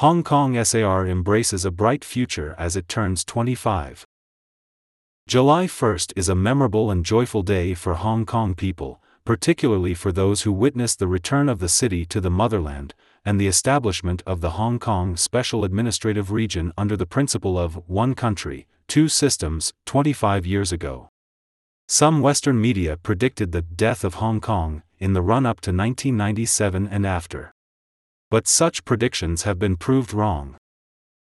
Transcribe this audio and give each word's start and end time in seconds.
Hong 0.00 0.22
Kong 0.22 0.64
SAR 0.64 1.06
embraces 1.06 1.66
a 1.66 1.70
bright 1.70 2.06
future 2.06 2.54
as 2.56 2.74
it 2.74 2.88
turns 2.88 3.22
25. 3.22 4.06
July 5.28 5.66
1st 5.66 6.14
is 6.16 6.26
a 6.26 6.34
memorable 6.34 6.90
and 6.90 7.04
joyful 7.04 7.42
day 7.42 7.74
for 7.74 7.92
Hong 7.92 8.24
Kong 8.24 8.54
people, 8.54 9.02
particularly 9.26 9.92
for 9.92 10.10
those 10.10 10.40
who 10.40 10.52
witnessed 10.52 11.00
the 11.00 11.06
return 11.06 11.50
of 11.50 11.58
the 11.58 11.68
city 11.68 12.06
to 12.06 12.18
the 12.18 12.30
motherland, 12.30 12.94
and 13.26 13.38
the 13.38 13.46
establishment 13.46 14.22
of 14.26 14.40
the 14.40 14.52
Hong 14.52 14.78
Kong 14.78 15.18
Special 15.18 15.66
Administrative 15.66 16.32
Region 16.32 16.72
under 16.78 16.96
the 16.96 17.04
principle 17.04 17.58
of 17.58 17.86
one 17.86 18.14
country, 18.14 18.66
two 18.88 19.06
systems, 19.06 19.74
25 19.84 20.46
years 20.46 20.72
ago. 20.72 21.10
Some 21.88 22.22
Western 22.22 22.58
media 22.58 22.96
predicted 22.96 23.52
the 23.52 23.60
death 23.60 24.02
of 24.02 24.14
Hong 24.14 24.40
Kong 24.40 24.82
in 24.98 25.12
the 25.12 25.20
run 25.20 25.44
up 25.44 25.60
to 25.60 25.72
1997 25.72 26.88
and 26.90 27.06
after. 27.06 27.52
But 28.30 28.46
such 28.46 28.84
predictions 28.84 29.42
have 29.42 29.58
been 29.58 29.76
proved 29.76 30.14
wrong. 30.14 30.56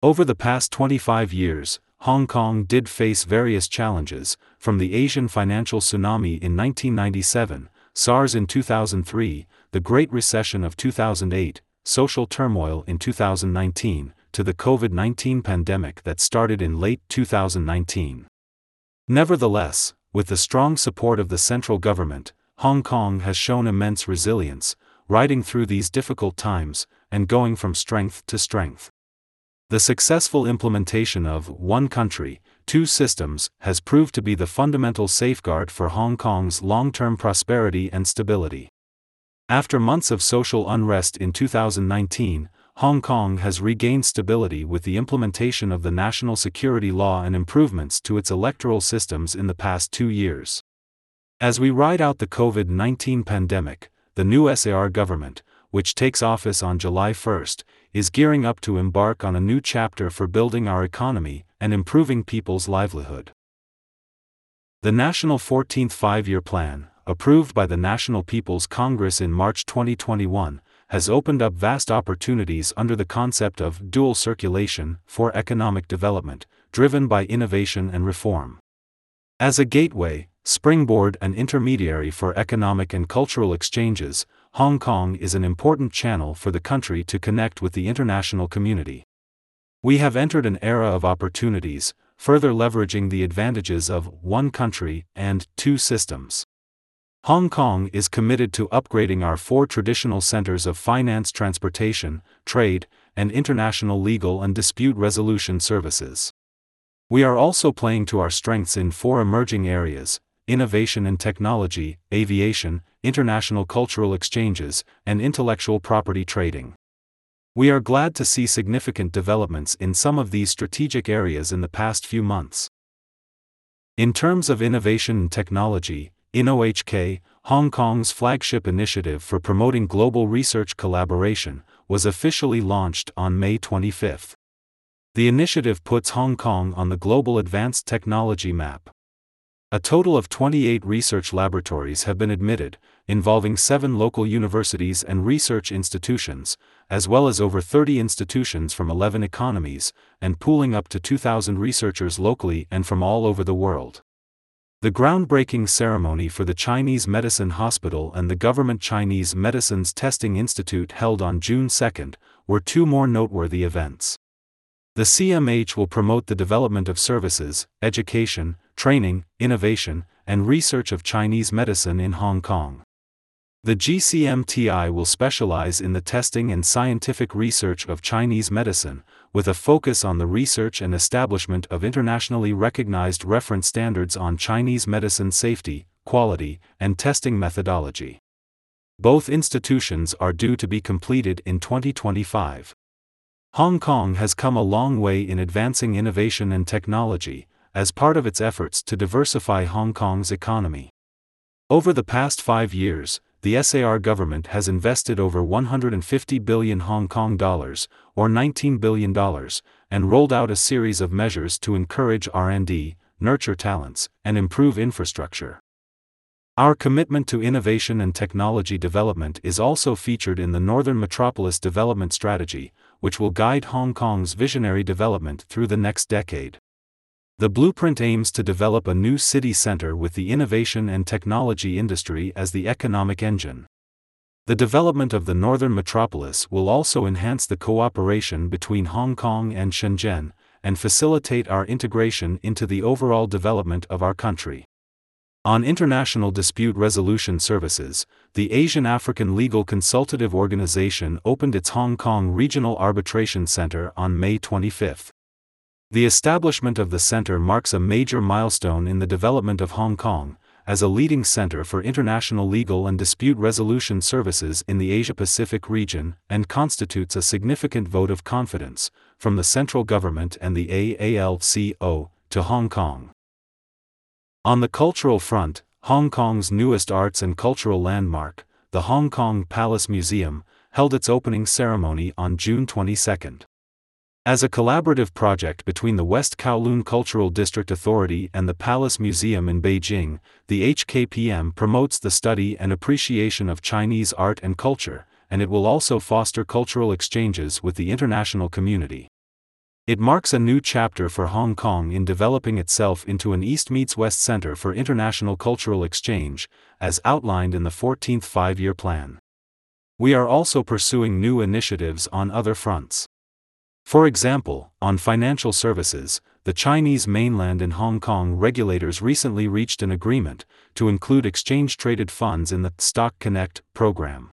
Over 0.01 0.23
the 0.23 0.35
past 0.35 0.71
25 0.71 1.33
years, 1.33 1.79
Hong 2.01 2.25
Kong 2.25 2.63
did 2.63 2.87
face 2.87 3.23
various 3.23 3.67
challenges, 3.67 4.37
from 4.57 4.77
the 4.77 4.93
Asian 4.93 5.27
financial 5.27 5.81
tsunami 5.81 6.39
in 6.41 6.55
1997, 6.55 7.69
SARS 7.93 8.35
in 8.35 8.47
2003, 8.47 9.47
the 9.71 9.79
Great 9.79 10.11
Recession 10.11 10.63
of 10.63 10.77
2008, 10.77 11.61
social 11.83 12.27
turmoil 12.27 12.83
in 12.87 12.97
2019, 12.97 14.13
to 14.31 14.43
the 14.43 14.53
COVID 14.53 14.91
19 14.91 15.41
pandemic 15.41 16.03
that 16.03 16.19
started 16.19 16.61
in 16.61 16.79
late 16.79 17.01
2019. 17.09 18.27
Nevertheless, 19.07 19.93
with 20.13 20.27
the 20.27 20.37
strong 20.37 20.77
support 20.77 21.19
of 21.19 21.29
the 21.29 21.37
central 21.37 21.77
government, 21.77 22.33
Hong 22.59 22.83
Kong 22.83 23.19
has 23.21 23.35
shown 23.35 23.67
immense 23.67 24.07
resilience, 24.07 24.75
riding 25.07 25.43
through 25.43 25.65
these 25.65 25.89
difficult 25.89 26.37
times, 26.37 26.87
and 27.11 27.27
going 27.27 27.55
from 27.55 27.75
strength 27.75 28.25
to 28.27 28.37
strength. 28.37 28.89
The 29.69 29.79
successful 29.79 30.45
implementation 30.45 31.25
of 31.25 31.49
one 31.49 31.87
country, 31.87 32.39
two 32.67 32.85
systems 32.85 33.49
has 33.61 33.79
proved 33.79 34.13
to 34.15 34.21
be 34.21 34.35
the 34.35 34.45
fundamental 34.45 35.07
safeguard 35.07 35.71
for 35.71 35.89
Hong 35.89 36.17
Kong's 36.17 36.61
long 36.61 36.91
term 36.91 37.17
prosperity 37.17 37.91
and 37.91 38.07
stability. 38.07 38.69
After 39.49 39.79
months 39.79 40.11
of 40.11 40.21
social 40.21 40.69
unrest 40.69 41.17
in 41.17 41.33
2019, 41.33 42.49
Hong 42.77 43.01
Kong 43.01 43.37
has 43.37 43.61
regained 43.61 44.05
stability 44.05 44.65
with 44.65 44.83
the 44.83 44.97
implementation 44.97 45.71
of 45.71 45.81
the 45.81 45.91
national 45.91 46.35
security 46.35 46.91
law 46.91 47.23
and 47.23 47.35
improvements 47.35 48.01
to 48.01 48.17
its 48.17 48.29
electoral 48.29 48.81
systems 48.81 49.33
in 49.33 49.47
the 49.47 49.55
past 49.55 49.91
two 49.91 50.09
years. 50.09 50.61
As 51.39 51.59
we 51.59 51.69
ride 51.69 52.01
out 52.01 52.19
the 52.19 52.27
COVID 52.27 52.67
19 52.67 53.23
pandemic, 53.23 53.89
the 54.15 54.23
new 54.23 54.53
SAR 54.55 54.89
government, 54.89 55.43
which 55.71 55.93
takes 55.93 56.23
office 56.23 56.63
on 56.63 56.79
July 56.79 57.11
1, 57.11 57.45
is 57.91 58.09
gearing 58.09 58.45
up 58.45 58.61
to 58.61 58.77
embark 58.77 59.25
on 59.25 59.35
a 59.35 59.41
new 59.41 59.59
chapter 59.59 60.09
for 60.09 60.25
building 60.25 60.69
our 60.69 60.85
economy 60.85 61.43
and 61.59 61.73
improving 61.73 62.23
people's 62.23 62.69
livelihood. 62.69 63.33
The 64.83 64.93
National 64.93 65.37
14th 65.37 65.91
Five 65.91 66.29
Year 66.29 66.39
Plan, 66.39 66.87
approved 67.05 67.53
by 67.53 67.65
the 67.65 67.75
National 67.75 68.23
People's 68.23 68.67
Congress 68.67 69.19
in 69.19 69.33
March 69.33 69.65
2021, 69.65 70.61
has 70.89 71.09
opened 71.09 71.41
up 71.41 71.53
vast 71.53 71.91
opportunities 71.91 72.71
under 72.77 72.95
the 72.95 73.03
concept 73.03 73.59
of 73.59 73.91
dual 73.91 74.15
circulation 74.15 74.97
for 75.05 75.35
economic 75.35 75.89
development, 75.89 76.45
driven 76.71 77.07
by 77.07 77.25
innovation 77.25 77.89
and 77.89 78.05
reform. 78.05 78.59
As 79.41 79.59
a 79.59 79.65
gateway, 79.65 80.29
springboard, 80.45 81.17
and 81.19 81.33
intermediary 81.33 82.11
for 82.11 82.37
economic 82.37 82.93
and 82.93 83.09
cultural 83.09 83.51
exchanges, 83.51 84.27
Hong 84.53 84.77
Kong 84.77 85.15
is 85.15 85.33
an 85.33 85.43
important 85.43 85.91
channel 85.91 86.35
for 86.35 86.51
the 86.51 86.59
country 86.59 87.03
to 87.05 87.19
connect 87.19 87.63
with 87.63 87.73
the 87.73 87.87
international 87.87 88.47
community. 88.47 89.03
We 89.81 89.97
have 89.97 90.15
entered 90.15 90.45
an 90.45 90.59
era 90.61 90.87
of 90.87 91.03
opportunities, 91.03 91.95
further 92.15 92.51
leveraging 92.51 93.09
the 93.09 93.23
advantages 93.23 93.89
of 93.89 94.23
one 94.23 94.51
country 94.51 95.05
and 95.15 95.47
two 95.57 95.79
systems. 95.79 96.45
Hong 97.25 97.49
Kong 97.49 97.89
is 97.91 98.07
committed 98.07 98.53
to 98.53 98.67
upgrading 98.67 99.25
our 99.25 99.37
four 99.37 99.65
traditional 99.65 100.21
centers 100.21 100.67
of 100.67 100.77
finance, 100.77 101.31
transportation, 101.31 102.21
trade, 102.45 102.85
and 103.17 103.31
international 103.31 103.99
legal 103.99 104.43
and 104.43 104.53
dispute 104.53 104.95
resolution 104.95 105.59
services. 105.59 106.31
We 107.09 107.23
are 107.23 107.35
also 107.35 107.71
playing 107.71 108.05
to 108.07 108.19
our 108.19 108.29
strengths 108.29 108.77
in 108.77 108.91
four 108.91 109.21
emerging 109.21 109.67
areas 109.67 110.19
innovation 110.47 111.07
and 111.07 111.19
technology, 111.19 111.97
aviation, 112.13 112.81
international 113.01 113.65
cultural 113.65 114.13
exchanges, 114.13 114.83
and 115.05 115.19
intellectual 115.19 115.79
property 115.79 116.23
trading. 116.23 116.75
We 117.55 117.69
are 117.69 117.79
glad 117.79 118.13
to 118.15 118.25
see 118.25 118.45
significant 118.45 119.11
developments 119.11 119.75
in 119.75 119.93
some 119.93 120.19
of 120.19 120.31
these 120.31 120.51
strategic 120.51 121.09
areas 121.09 121.51
in 121.51 121.61
the 121.61 121.69
past 121.69 122.05
few 122.05 122.21
months. 122.21 122.69
In 123.97 124.13
terms 124.13 124.49
of 124.49 124.61
innovation 124.61 125.17
and 125.21 125.31
technology, 125.31 126.11
InnoHK, 126.33 127.21
Hong 127.45 127.71
Kong's 127.71 128.11
flagship 128.11 128.67
initiative 128.67 129.23
for 129.23 129.39
promoting 129.39 129.87
global 129.87 130.27
research 130.27 130.75
collaboration, 130.75 131.63
was 131.87 132.05
officially 132.05 132.59
launched 132.59 133.09
on 133.15 133.39
May 133.39 133.57
25. 133.57 134.35
The 135.15 135.27
initiative 135.27 135.83
puts 135.83 136.09
Hong 136.09 136.35
Kong 136.35 136.73
on 136.73 136.89
the 136.89 136.97
global 136.97 137.37
advanced 137.39 137.87
technology 137.87 138.51
map. 138.51 138.89
A 139.75 139.79
total 139.79 140.15
of 140.15 140.29
28 140.29 140.85
research 140.85 141.33
laboratories 141.33 142.03
have 142.03 142.17
been 142.17 142.31
admitted, 142.31 142.77
involving 143.07 143.57
seven 143.57 143.97
local 143.97 144.25
universities 144.25 145.03
and 145.03 145.25
research 145.25 145.69
institutions, 145.69 146.55
as 146.89 147.09
well 147.09 147.27
as 147.27 147.41
over 147.41 147.59
30 147.59 147.99
institutions 147.99 148.73
from 148.73 148.89
11 148.89 149.21
economies, 149.21 149.91
and 150.21 150.39
pooling 150.39 150.73
up 150.73 150.87
to 150.87 150.99
2,000 151.01 151.59
researchers 151.59 152.17
locally 152.17 152.69
and 152.71 152.87
from 152.87 153.03
all 153.03 153.25
over 153.25 153.43
the 153.43 153.53
world. 153.53 154.01
The 154.81 154.91
groundbreaking 154.91 155.67
ceremony 155.67 156.29
for 156.29 156.45
the 156.45 156.53
Chinese 156.53 157.05
Medicine 157.05 157.49
Hospital 157.49 158.13
and 158.13 158.31
the 158.31 158.37
Government 158.37 158.79
Chinese 158.79 159.35
Medicines 159.35 159.93
Testing 159.93 160.37
Institute 160.37 160.93
held 160.93 161.21
on 161.21 161.41
June 161.41 161.67
2 161.67 162.11
were 162.47 162.61
two 162.61 162.85
more 162.85 163.07
noteworthy 163.07 163.65
events. 163.65 164.15
The 164.95 165.03
CMH 165.03 165.75
will 165.75 165.87
promote 165.87 166.27
the 166.27 166.35
development 166.35 166.87
of 166.87 166.97
services, 166.97 167.67
education, 167.81 168.55
training, 168.75 169.25
innovation, 169.39 170.05
and 170.27 170.47
research 170.47 170.91
of 170.91 171.03
Chinese 171.03 171.51
medicine 171.51 171.99
in 171.99 172.13
Hong 172.13 172.41
Kong. 172.41 172.83
The 173.63 173.75
GCMTI 173.75 174.93
will 174.93 175.05
specialize 175.05 175.81
in 175.81 175.93
the 175.93 176.01
testing 176.01 176.51
and 176.51 176.63
scientific 176.63 177.33
research 177.33 177.87
of 177.87 178.01
Chinese 178.01 178.51
medicine, 178.51 179.03
with 179.33 179.47
a 179.47 179.55
focus 179.55 180.05
on 180.05 180.19
the 180.19 180.27
research 180.27 180.81
and 180.81 180.93
establishment 180.93 181.65
of 181.71 181.83
internationally 181.83 182.53
recognized 182.53 183.25
reference 183.25 183.65
standards 183.67 184.15
on 184.15 184.37
Chinese 184.37 184.85
medicine 184.85 185.31
safety, 185.31 185.87
quality, 186.05 186.59
and 186.79 186.99
testing 186.99 187.39
methodology. 187.39 188.19
Both 188.99 189.29
institutions 189.29 190.13
are 190.19 190.31
due 190.31 190.55
to 190.57 190.67
be 190.67 190.79
completed 190.79 191.41
in 191.45 191.59
2025. 191.59 192.75
Hong 193.53 193.79
Kong 193.79 194.15
has 194.15 194.33
come 194.33 194.55
a 194.55 194.61
long 194.61 195.01
way 195.01 195.21
in 195.21 195.39
advancing 195.39 195.95
innovation 195.95 196.51
and 196.51 196.67
technology, 196.67 197.47
as 197.75 197.91
part 197.91 198.15
of 198.15 198.25
its 198.25 198.39
efforts 198.39 198.81
to 198.81 198.95
diversify 198.95 199.65
Hong 199.65 199.93
Kong's 199.93 200.31
economy. 200.31 200.89
Over 201.69 201.91
the 201.91 202.05
past 202.05 202.41
five 202.41 202.73
years, 202.73 203.19
the 203.41 203.61
SAR 203.61 203.99
government 203.99 204.47
has 204.47 204.69
invested 204.69 205.19
over 205.19 205.43
150 205.43 206.39
billion 206.39 206.79
Hong 206.79 207.09
Kong 207.09 207.35
dollars, 207.35 207.89
or 208.15 208.29
19 208.29 208.77
billion 208.77 209.11
dollars, 209.11 209.61
and 209.91 210.09
rolled 210.09 210.31
out 210.31 210.49
a 210.49 210.55
series 210.55 211.01
of 211.01 211.11
measures 211.11 211.59
to 211.59 211.75
encourage 211.75 212.29
R&D, 212.33 212.95
nurture 213.19 213.55
talents, 213.55 214.07
and 214.23 214.37
improve 214.37 214.79
infrastructure. 214.79 215.59
Our 216.57 216.75
commitment 216.75 217.27
to 217.27 217.43
innovation 217.43 217.99
and 217.99 218.15
technology 218.15 218.77
development 218.77 219.41
is 219.43 219.59
also 219.59 219.95
featured 219.95 220.39
in 220.39 220.53
the 220.53 220.61
Northern 220.61 220.97
Metropolis 220.97 221.59
Development 221.59 222.13
Strategy, 222.13 222.71
which 223.01 223.19
will 223.19 223.31
guide 223.31 223.65
Hong 223.65 223.93
Kong's 223.93 224.33
visionary 224.33 224.81
development 224.81 225.43
through 225.49 225.67
the 225.67 225.75
next 225.75 226.07
decade. 226.07 226.59
The 227.37 227.49
blueprint 227.49 227.99
aims 227.99 228.31
to 228.31 228.43
develop 228.43 228.87
a 228.87 228.95
new 228.95 229.17
city 229.17 229.51
center 229.51 229.93
with 229.93 230.13
the 230.13 230.31
innovation 230.31 230.87
and 230.87 231.05
technology 231.05 231.77
industry 231.77 232.31
as 232.33 232.51
the 232.51 232.65
economic 232.65 233.21
engine. 233.21 233.67
The 234.47 234.55
development 234.55 235.11
of 235.11 235.25
the 235.25 235.33
northern 235.33 235.75
metropolis 235.75 236.49
will 236.49 236.69
also 236.69 237.05
enhance 237.05 237.45
the 237.45 237.57
cooperation 237.57 238.47
between 238.47 238.85
Hong 238.85 239.17
Kong 239.17 239.53
and 239.53 239.73
Shenzhen, 239.73 240.31
and 240.63 240.79
facilitate 240.79 241.49
our 241.49 241.65
integration 241.65 242.39
into 242.41 242.65
the 242.65 242.81
overall 242.81 243.27
development 243.27 243.85
of 243.89 244.01
our 244.01 244.13
country. 244.13 244.63
On 245.43 245.65
international 245.65 246.31
dispute 246.31 246.77
resolution 246.77 247.39
services, 247.39 248.05
the 248.35 248.49
Asian 248.53 248.85
African 248.85 249.35
Legal 249.35 249.65
Consultative 249.65 250.33
Organization 250.33 251.19
opened 251.25 251.53
its 251.53 251.69
Hong 251.69 251.97
Kong 251.97 252.29
Regional 252.29 252.77
Arbitration 252.77 253.45
Center 253.45 253.91
on 253.97 254.17
May 254.17 254.37
25. 254.37 255.11
The 255.91 256.05
establishment 256.05 256.79
of 256.79 256.89
the 256.89 256.99
center 256.99 257.37
marks 257.37 257.71
a 257.71 257.79
major 257.79 258.19
milestone 258.19 258.87
in 258.87 258.99
the 258.99 259.07
development 259.07 259.61
of 259.61 259.71
Hong 259.71 259.95
Kong, 259.95 260.37
as 260.65 260.81
a 260.81 260.87
leading 260.87 261.23
center 261.23 261.63
for 261.63 261.81
international 261.81 262.47
legal 262.47 262.87
and 262.87 262.97
dispute 262.97 263.37
resolution 263.37 264.01
services 264.01 264.63
in 264.67 264.79
the 264.79 264.91
Asia 264.91 265.13
Pacific 265.13 265.69
region 265.69 266.15
and 266.27 266.47
constitutes 266.47 267.15
a 267.15 267.21
significant 267.21 267.87
vote 267.87 268.09
of 268.09 268.23
confidence 268.23 268.89
from 269.17 269.35
the 269.35 269.43
central 269.43 269.83
government 269.83 270.37
and 270.41 270.57
the 270.57 270.67
AALCO 270.69 272.09
to 272.31 272.41
Hong 272.41 272.67
Kong. 272.67 273.11
On 274.43 274.61
the 274.61 274.67
cultural 274.67 275.19
front, 275.19 275.61
Hong 275.83 276.09
Kong's 276.09 276.51
newest 276.51 276.91
arts 276.91 277.21
and 277.21 277.37
cultural 277.37 277.79
landmark, 277.79 278.43
the 278.71 278.83
Hong 278.83 279.11
Kong 279.11 279.45
Palace 279.45 279.87
Museum, 279.87 280.43
held 280.71 280.95
its 280.95 281.07
opening 281.07 281.45
ceremony 281.45 282.11
on 282.17 282.37
June 282.37 282.65
22. 282.65 283.45
As 284.27 284.41
a 284.41 284.49
collaborative 284.49 285.13
project 285.13 285.65
between 285.65 285.97
the 285.97 286.03
West 286.03 286.35
Kowloon 286.35 286.83
Cultural 286.83 287.29
District 287.29 287.69
Authority 287.69 288.31
and 288.33 288.49
the 288.49 288.55
Palace 288.55 288.99
Museum 288.99 289.47
in 289.47 289.61
Beijing, 289.61 290.17
the 290.47 290.73
HKPM 290.73 291.53
promotes 291.53 291.99
the 291.99 292.09
study 292.09 292.57
and 292.57 292.73
appreciation 292.73 293.49
of 293.49 293.61
Chinese 293.61 294.13
art 294.13 294.39
and 294.41 294.57
culture, 294.57 295.05
and 295.29 295.43
it 295.43 295.49
will 295.51 295.67
also 295.67 295.99
foster 295.99 296.43
cultural 296.43 296.91
exchanges 296.91 297.61
with 297.61 297.75
the 297.75 297.91
international 297.91 298.49
community. 298.49 299.07
It 299.85 299.99
marks 299.99 300.33
a 300.33 300.39
new 300.39 300.59
chapter 300.59 301.07
for 301.07 301.27
Hong 301.27 301.55
Kong 301.55 301.91
in 301.91 302.03
developing 302.03 302.57
itself 302.57 303.07
into 303.07 303.31
an 303.31 303.43
East 303.43 303.69
meets 303.69 303.95
West 303.95 304.19
center 304.19 304.55
for 304.55 304.73
international 304.73 305.37
cultural 305.37 305.83
exchange, 305.83 306.49
as 306.81 306.99
outlined 307.05 307.53
in 307.53 307.61
the 307.61 307.69
14th 307.69 308.23
Five 308.23 308.59
Year 308.59 308.73
Plan. 308.73 309.19
We 309.99 310.15
are 310.15 310.27
also 310.27 310.63
pursuing 310.63 311.21
new 311.21 311.41
initiatives 311.41 312.07
on 312.11 312.31
other 312.31 312.55
fronts. 312.55 313.05
For 313.85 314.07
example, 314.07 314.71
on 314.81 314.97
financial 314.97 315.53
services, 315.53 316.19
the 316.43 316.53
Chinese 316.53 317.07
mainland 317.07 317.61
and 317.61 317.73
Hong 317.73 317.99
Kong 317.99 318.33
regulators 318.33 318.99
recently 318.99 319.47
reached 319.47 319.83
an 319.83 319.91
agreement 319.91 320.43
to 320.73 320.89
include 320.89 321.23
exchange 321.23 321.77
traded 321.77 322.09
funds 322.09 322.51
in 322.51 322.63
the 322.63 322.73
Stock 322.79 323.13
Connect 323.19 323.61
program. 323.75 324.31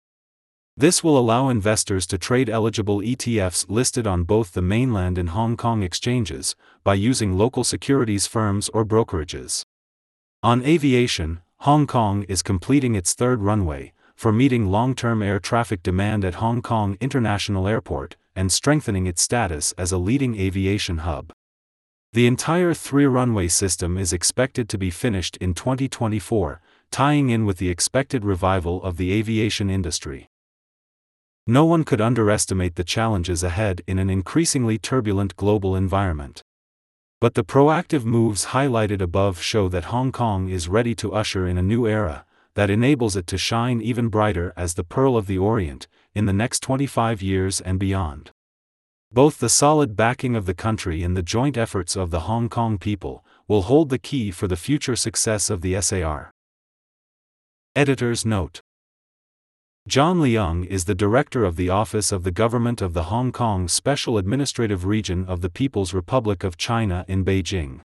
This 0.78 1.04
will 1.04 1.18
allow 1.18 1.50
investors 1.50 2.08
to 2.08 2.18
trade 2.18 2.50
eligible 2.50 3.02
ETFs 3.02 3.70
listed 3.70 4.08
on 4.08 4.24
both 4.24 4.54
the 4.54 4.62
mainland 4.62 5.18
and 5.18 5.30
Hong 5.30 5.58
Kong 5.58 5.84
exchanges 5.84 6.56
by 6.86 6.94
using 6.94 7.38
local 7.38 7.66
securities 7.66 8.28
firms 8.28 8.70
or 8.70 8.86
brokerages. 8.86 9.64
On 10.42 10.64
aviation, 10.64 11.42
Hong 11.60 11.88
Kong 11.88 12.24
is 12.30 12.42
completing 12.42 12.96
its 12.96 13.14
third 13.14 13.42
runway 13.42 13.92
for 14.16 14.32
meeting 14.32 14.72
long 14.72 14.96
term 14.96 15.22
air 15.22 15.42
traffic 15.42 15.84
demand 15.84 16.24
at 16.24 16.36
Hong 16.36 16.62
Kong 16.62 16.96
International 17.02 17.68
Airport 17.68 18.16
and 18.36 18.52
strengthening 18.52 19.08
its 19.08 19.22
status 19.22 19.74
as 19.78 19.92
a 19.92 19.98
leading 19.98 20.40
aviation 20.40 21.00
hub. 21.00 21.32
The 22.14 22.28
entire 22.28 22.74
three 22.74 23.06
runway 23.06 23.48
system 23.48 23.98
is 23.98 24.12
expected 24.12 24.68
to 24.70 24.78
be 24.78 24.90
finished 24.90 25.38
in 25.38 25.54
2024, 25.54 26.62
tying 26.92 27.30
in 27.30 27.46
with 27.46 27.58
the 27.58 27.70
expected 27.70 28.26
revival 28.26 28.84
of 28.84 28.98
the 28.98 29.14
aviation 29.14 29.70
industry. 29.70 30.28
No 31.48 31.66
one 31.66 31.84
could 31.84 32.02
underestimate 32.02 32.76
the 32.76 32.84
challenges 32.84 33.44
ahead 33.44 33.82
in 33.88 33.98
an 33.98 34.10
increasingly 34.10 34.78
turbulent 34.78 35.36
global 35.36 35.76
environment. 35.76 36.44
But 37.20 37.36
the 37.36 37.44
proactive 37.44 38.04
moves 38.04 38.48
highlighted 38.48 39.02
above 39.02 39.42
show 39.42 39.70
that 39.70 39.86
Hong 39.86 40.12
Kong 40.12 40.50
is 40.50 40.68
ready 40.68 40.94
to 40.96 41.14
usher 41.14 41.48
in 41.48 41.58
a 41.58 41.64
new 41.64 41.88
era 41.88 42.26
that 42.56 42.70
enables 42.70 43.16
it 43.16 43.28
to 43.28 43.38
shine 43.38 43.82
even 43.82 44.10
brighter 44.10 44.54
as 44.58 44.74
the 44.74 44.84
Pearl 44.84 45.18
of 45.18 45.28
the 45.28 45.38
Orient, 45.38 45.88
in 46.14 46.26
the 46.26 46.34
next 46.34 46.62
25 46.62 47.22
years 47.22 47.62
and 47.62 47.80
beyond. 47.80 48.32
Both 49.14 49.40
the 49.40 49.50
solid 49.50 49.96
backing 49.96 50.36
of 50.36 50.46
the 50.46 50.54
country 50.54 51.04
and 51.04 51.18
the 51.18 51.24
joint 51.24 51.58
efforts 51.58 51.96
of 51.96 52.12
the 52.12 52.22
Hong 52.22 52.48
Kong 52.48 52.78
people 52.78 53.26
will 53.48 53.64
hold 53.64 53.90
the 53.90 54.00
key 54.00 54.32
for 54.32 54.48
the 54.48 54.56
future 54.56 54.96
success 54.96 55.50
of 55.50 55.62
the 55.62 55.80
SAR. 55.82 56.32
Editor's 57.76 58.26
Note 58.26 58.62
John 59.88 60.20
Leung 60.20 60.66
is 60.66 60.86
the 60.86 60.96
director 60.96 61.44
of 61.44 61.56
the 61.56 61.70
Office 61.70 62.12
of 62.12 62.24
the 62.24 62.32
Government 62.32 62.82
of 62.82 62.94
the 62.94 63.04
Hong 63.04 63.32
Kong 63.32 63.68
Special 63.68 64.18
Administrative 64.18 64.86
Region 64.86 65.26
of 65.26 65.42
the 65.42 65.50
People's 65.50 65.94
Republic 65.94 66.44
of 66.44 66.56
China 66.56 67.04
in 67.08 67.26
Beijing. 67.26 67.82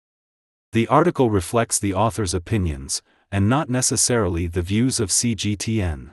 The 0.72 0.88
article 0.88 1.30
reflects 1.30 1.78
the 1.78 1.94
author's 1.94 2.34
opinions, 2.34 3.02
and 3.32 3.50
not 3.50 3.70
necessarily 3.70 4.48
the 4.48 4.62
views 4.62 5.00
of 5.00 5.10
CGTN. 5.10 6.10